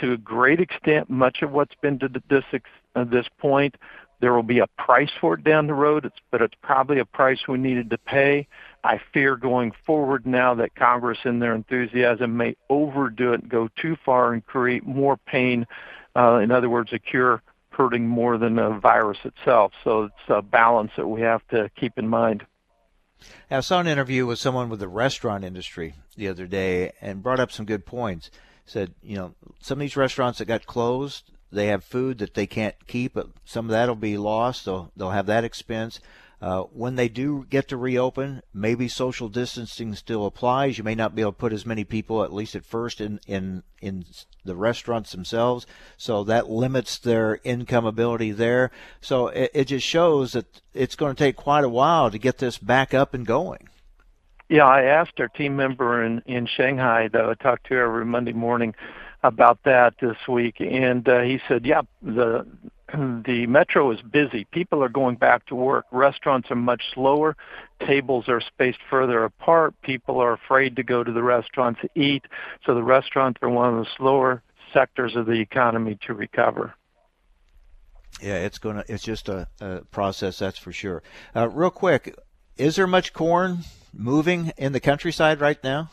[0.00, 2.44] To a great extent, much of what's been to this
[2.94, 3.76] uh, this point,
[4.20, 7.04] there will be a price for it down the road, it's, but it's probably a
[7.04, 8.46] price we needed to pay.
[8.84, 13.68] I fear going forward now that Congress, in their enthusiasm, may overdo it and go
[13.76, 15.66] too far and create more pain.
[16.14, 19.72] Uh, in other words, a cure hurting more than the virus itself.
[19.84, 22.46] So it's a balance that we have to keep in mind.
[23.50, 27.40] I saw an interview with someone with the restaurant industry the other day and brought
[27.40, 28.30] up some good points.
[28.64, 32.46] Said, you know, some of these restaurants that got closed, they have food that they
[32.46, 34.62] can't keep, some of that'll be lost.
[34.62, 36.00] So they'll have that expense.
[36.40, 40.76] Uh, when they do get to reopen, maybe social distancing still applies.
[40.76, 43.20] You may not be able to put as many people, at least at first, in
[43.26, 44.04] in in
[44.44, 45.66] the restaurants themselves.
[45.96, 48.70] So that limits their income ability there.
[49.00, 52.36] So it, it just shows that it's going to take quite a while to get
[52.36, 53.68] this back up and going.
[54.48, 58.34] Yeah, I asked our team member in in Shanghai that I talk to every Monday
[58.34, 58.74] morning
[59.22, 62.46] about that this week, and uh, he said, "Yeah, the
[62.92, 64.44] the metro is busy.
[64.52, 65.86] People are going back to work.
[65.90, 67.36] Restaurants are much slower.
[67.84, 69.74] Tables are spaced further apart.
[69.82, 72.24] People are afraid to go to the restaurant to eat.
[72.64, 76.74] So the restaurants are one of the slower sectors of the economy to recover.
[78.20, 78.84] Yeah, it's gonna.
[78.88, 81.02] It's just a, a process, that's for sure.
[81.34, 82.16] Uh, real quick,
[82.56, 83.58] is there much corn
[83.92, 85.90] moving in the countryside right now?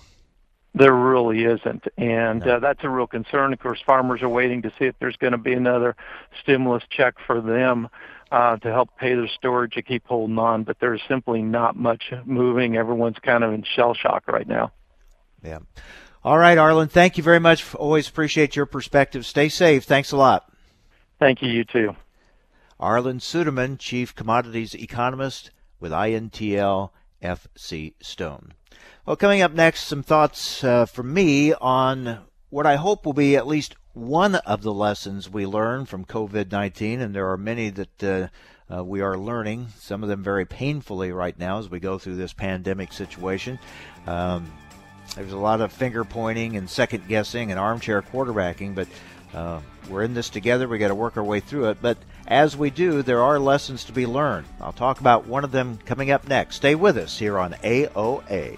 [0.75, 3.53] There really isn't, and uh, that's a real concern.
[3.53, 5.95] Of course, farmers are waiting to see if there's going to be another
[6.41, 7.89] stimulus check for them
[8.31, 10.63] uh, to help pay their storage to keep holding on.
[10.63, 12.75] But there's simply not much moving.
[12.75, 14.71] Everyone's kind of in shell shock right now.
[15.43, 15.59] Yeah.
[16.23, 16.89] All right, Arlan.
[16.89, 17.75] Thank you very much.
[17.75, 19.27] Always appreciate your perspective.
[19.27, 19.83] Stay safe.
[19.83, 20.51] Thanks a lot.
[21.19, 21.49] Thank you.
[21.49, 21.95] You too.
[22.79, 26.89] Arlan Suderman, Chief Commodities Economist with INTL
[27.21, 28.53] FC Stone.
[29.05, 33.35] Well, coming up next, some thoughts uh, from me on what I hope will be
[33.35, 37.69] at least one of the lessons we learn from COVID 19, and there are many
[37.69, 38.27] that uh,
[38.73, 42.15] uh, we are learning, some of them very painfully right now as we go through
[42.15, 43.59] this pandemic situation.
[44.07, 44.49] Um,
[45.17, 48.87] there's a lot of finger pointing and second guessing and armchair quarterbacking, but
[49.33, 50.69] uh, we're in this together.
[50.69, 51.79] We got to work our way through it.
[51.81, 54.47] But as we do, there are lessons to be learned.
[54.61, 56.55] I'll talk about one of them coming up next.
[56.55, 58.57] Stay with us here on AOA.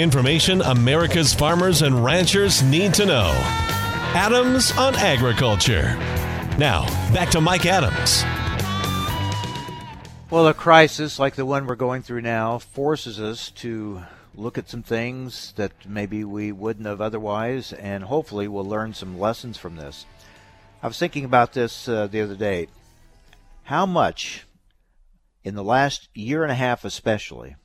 [0.00, 3.32] Information America's farmers and ranchers need to know.
[4.14, 5.96] Adams on Agriculture.
[6.58, 8.24] Now, back to Mike Adams.
[10.30, 14.02] Well, a crisis like the one we're going through now forces us to
[14.34, 19.18] look at some things that maybe we wouldn't have otherwise, and hopefully we'll learn some
[19.18, 20.06] lessons from this.
[20.82, 22.68] I was thinking about this uh, the other day.
[23.64, 24.46] How much,
[25.42, 27.56] in the last year and a half especially,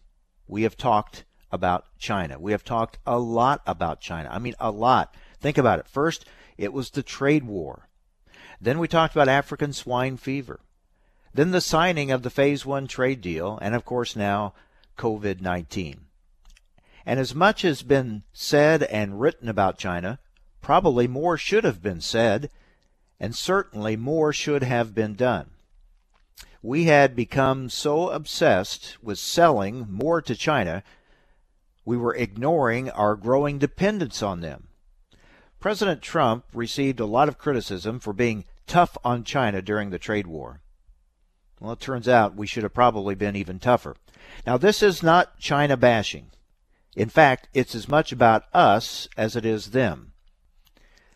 [0.48, 2.40] we have talked about China.
[2.40, 4.28] We have talked a lot about China.
[4.32, 5.16] I mean, a lot.
[5.40, 5.88] Think about it.
[5.88, 6.26] First,
[6.58, 7.88] it was the trade war.
[8.60, 10.60] Then we talked about African swine fever.
[11.34, 14.54] Then the signing of the Phase 1 trade deal, and of course now
[14.98, 16.06] COVID 19.
[17.06, 20.20] And as much has been said and written about China,
[20.62, 22.50] probably more should have been said,
[23.20, 25.52] and certainly more should have been done.
[26.62, 30.84] We had become so obsessed with selling more to China,
[31.86, 34.68] we were ignoring our growing dependence on them.
[35.60, 40.28] President Trump received a lot of criticism for being tough on China during the trade
[40.28, 40.62] war.
[41.60, 43.96] Well, it turns out we should have probably been even tougher.
[44.46, 46.32] Now, this is not China bashing.
[46.96, 50.14] In fact, it's as much about us as it is them.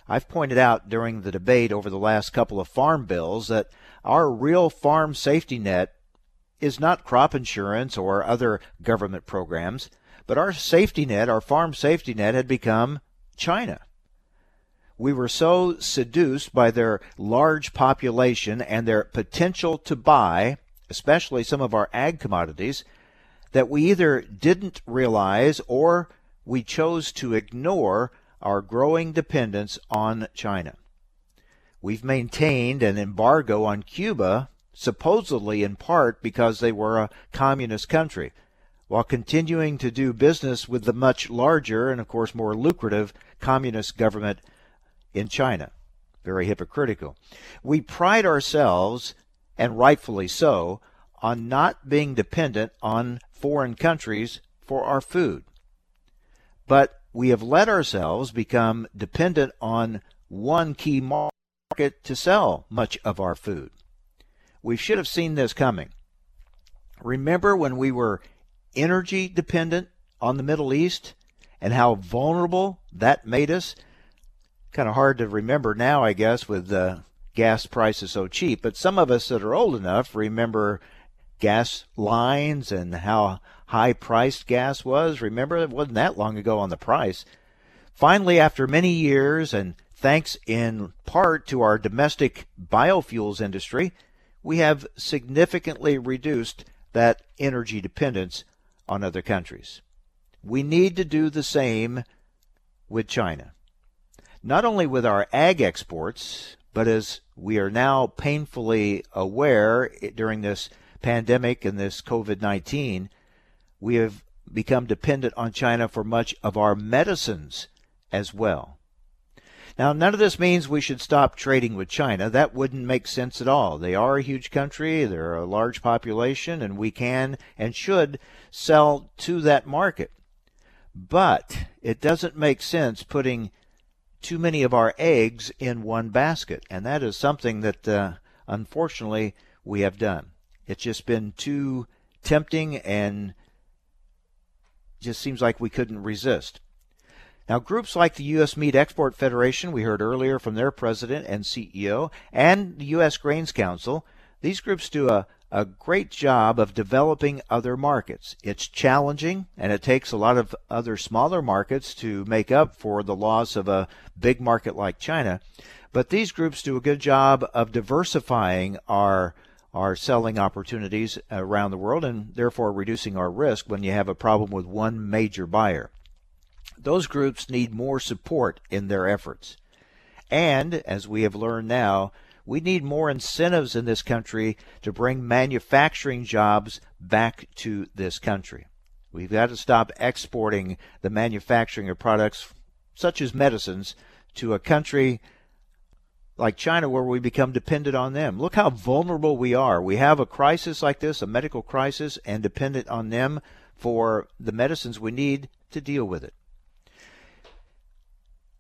[0.08, 3.68] I've pointed out during the debate over the last couple of farm bills that
[4.06, 5.94] our real farm safety net
[6.62, 9.90] is not crop insurance or other government programs,
[10.28, 13.00] but our safety net, our farm safety net, had become
[13.38, 13.80] China.
[14.98, 20.58] We were so seduced by their large population and their potential to buy,
[20.90, 22.84] especially some of our ag commodities,
[23.54, 26.10] that we either didn't realize or
[26.46, 28.12] we chose to ignore
[28.42, 30.76] our growing dependence on China.
[31.82, 38.32] We've maintained an embargo on Cuba, supposedly in part because they were a communist country,
[38.88, 43.98] while continuing to do business with the much larger and, of course, more lucrative communist
[43.98, 44.40] government
[45.14, 45.72] in China.
[46.24, 47.16] Very hypocritical.
[47.64, 49.14] We pride ourselves,
[49.58, 50.82] and rightfully so,
[51.22, 55.44] on not being dependent on foreign countries for our food.
[56.68, 63.20] But we have let ourselves become dependent on one key market to sell much of
[63.20, 63.72] our food.
[64.62, 65.90] We should have seen this coming.
[67.02, 68.22] Remember when we were
[68.78, 69.90] energy dependent
[70.22, 71.14] on the Middle East
[71.60, 73.76] and how vulnerable that made us?
[74.78, 77.04] kind of hard to remember now, I guess, with the
[77.34, 78.62] gas prices so cheap.
[78.62, 80.80] But some of us that are old enough remember
[81.40, 85.20] gas lines and how high priced gas was.
[85.20, 87.26] Remember, it wasn't that long ago on the price.
[87.94, 93.94] Finally, after many years, and thanks in part to our domestic biofuels industry,
[94.44, 98.44] we have significantly reduced that energy dependence
[98.88, 99.82] on other countries.
[100.44, 102.04] We need to do the same
[102.90, 103.54] with China
[104.48, 110.70] not only with our ag exports, but as we are now painfully aware during this
[111.02, 113.10] pandemic and this COVID 19,
[113.80, 117.68] we have become dependent on China for much of our medicines
[118.12, 118.77] as well.
[119.78, 122.32] Now, none of this means we should stop trading with China.
[122.32, 123.78] That wouldn't make sense at all.
[123.78, 128.18] They are a huge country, they're a large population, and we can and should
[128.50, 130.12] sell to that market.
[130.96, 133.52] But it doesn't make sense putting
[134.20, 136.66] too many of our eggs in one basket.
[136.72, 138.14] And that is something that, uh,
[138.48, 140.32] unfortunately, we have done.
[140.66, 141.86] It's just been too
[142.24, 143.36] tempting and
[145.00, 146.62] just seems like we couldn't resist.
[147.50, 148.58] Now, groups like the U.S.
[148.58, 153.18] Meat Export Federation, we heard earlier from their president and CEO, and the U.S.
[153.18, 154.06] Grains Council,
[154.42, 158.36] these groups do a a great job of developing other markets.
[158.44, 163.02] It's challenging and it takes a lot of other smaller markets to make up for
[163.02, 163.88] the loss of a
[164.20, 165.40] big market like China.
[165.94, 169.34] But these groups do a good job of diversifying our
[169.74, 174.16] our selling opportunities around the world and therefore reducing our risk when you have a
[174.16, 175.92] problem with one major buyer.
[176.78, 179.58] Those groups need more support in their efforts.
[180.30, 182.12] And as we have learned now,
[182.46, 188.68] we need more incentives in this country to bring manufacturing jobs back to this country.
[189.12, 192.54] We've got to stop exporting the manufacturing of products
[192.96, 193.96] such as medicines
[194.36, 195.20] to a country
[196.38, 198.40] like China where we become dependent on them.
[198.40, 199.82] Look how vulnerable we are.
[199.82, 203.42] We have a crisis like this, a medical crisis, and dependent on them
[203.76, 206.34] for the medicines we need to deal with it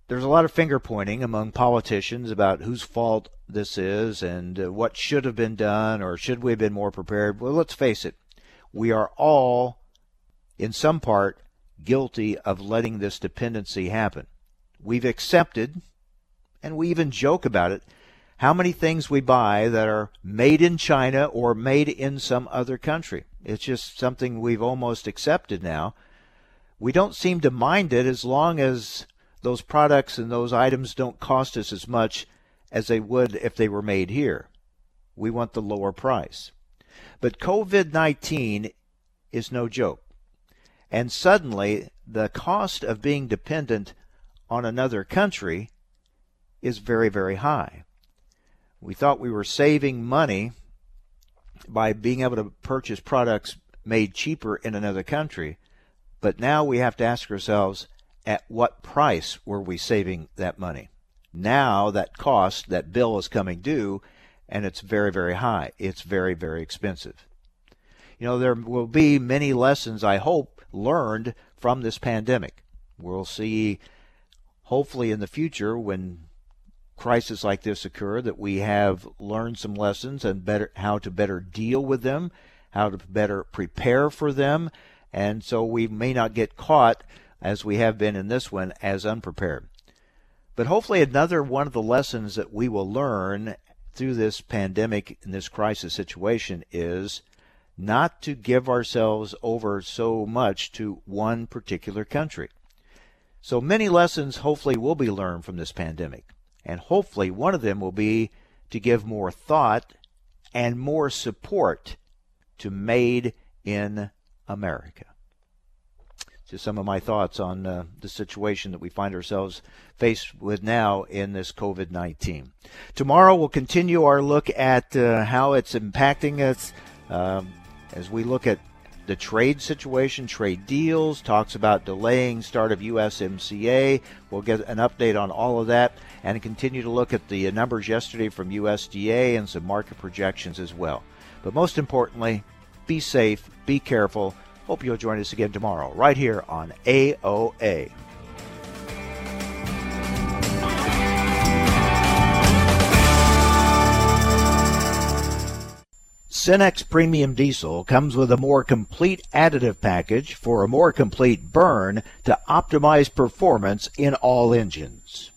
[0.08, 4.72] there's a lot of finger pointing among politicians about whose fault this is and uh,
[4.72, 7.40] what should have been done or should we have been more prepared.
[7.40, 8.16] Well, let's face it,
[8.72, 9.80] we are all,
[10.58, 11.40] in some part,
[11.84, 14.28] guilty of letting this dependency happen.
[14.82, 15.82] We've accepted,
[16.64, 17.84] and we even joke about it,
[18.38, 22.78] how many things we buy that are made in China or made in some other
[22.78, 23.26] country.
[23.44, 25.96] It's just something we've almost accepted now.
[26.80, 29.08] We don't seem to mind it as long as
[29.48, 32.28] those products and those items don't cost us as much
[32.70, 34.50] as they would if they were made here.
[35.16, 36.52] We want the lower price.
[37.22, 38.72] But COVID 19
[39.32, 40.04] is no joke.
[40.92, 43.94] And suddenly, the cost of being dependent
[44.50, 45.70] on another country
[46.62, 47.86] is very, very high.
[48.82, 50.52] We thought we were saving money
[51.70, 55.58] by being able to purchase products made cheaper in another country,
[56.20, 57.88] but now we have to ask ourselves
[58.28, 60.90] at what price were we saving that money?
[61.34, 64.02] Now that cost, that bill is coming due,
[64.50, 65.72] and it's very, very high.
[65.80, 67.26] It's very, very expensive.
[68.20, 72.64] You know, there will be many lessons, I hope, learned from this pandemic.
[73.00, 73.80] We'll see,
[74.64, 76.26] hopefully, in the future when
[76.98, 81.40] crises like this occur, that we have learned some lessons and better how to better
[81.40, 82.32] deal with them,
[82.72, 84.70] how to better prepare for them,
[85.14, 87.04] and so we may not get caught
[87.42, 89.68] as we have been in this one as unprepared.
[90.56, 93.56] But hopefully, another one of the lessons that we will learn
[93.94, 97.22] through this pandemic and this crisis situation is
[97.78, 102.50] not to give ourselves over so much to one particular country.
[103.42, 106.26] So many lessons hopefully will be learned from this pandemic.
[106.66, 108.32] And hopefully one of them will be
[108.72, 109.94] to give more thought
[110.54, 111.98] and more support
[112.58, 113.34] to Made
[113.64, 114.10] in
[114.48, 115.06] America.
[116.50, 119.62] Just some of my thoughts on uh, the situation that we find ourselves
[119.98, 122.54] faced with now in this COVID 19.
[122.96, 126.72] Tomorrow we'll continue our look at uh, how it's impacting us.
[127.10, 127.52] Um,
[127.94, 128.60] as we look at
[129.08, 134.02] the trade situation, trade deals, talks about delaying start of USMCA.
[134.32, 137.90] We'll get an update on all of that and continue to look at the numbers
[137.90, 141.04] yesterday from USDA and some market projections as well.
[141.44, 142.44] But most importantly,
[142.86, 144.34] be safe, be careful.
[144.68, 147.90] Hope you'll join us again tomorrow, right here on AOA.
[156.30, 162.04] Cenex Premium Diesel comes with a more complete additive package for a more complete burn
[162.26, 165.32] to optimize performance in all engines.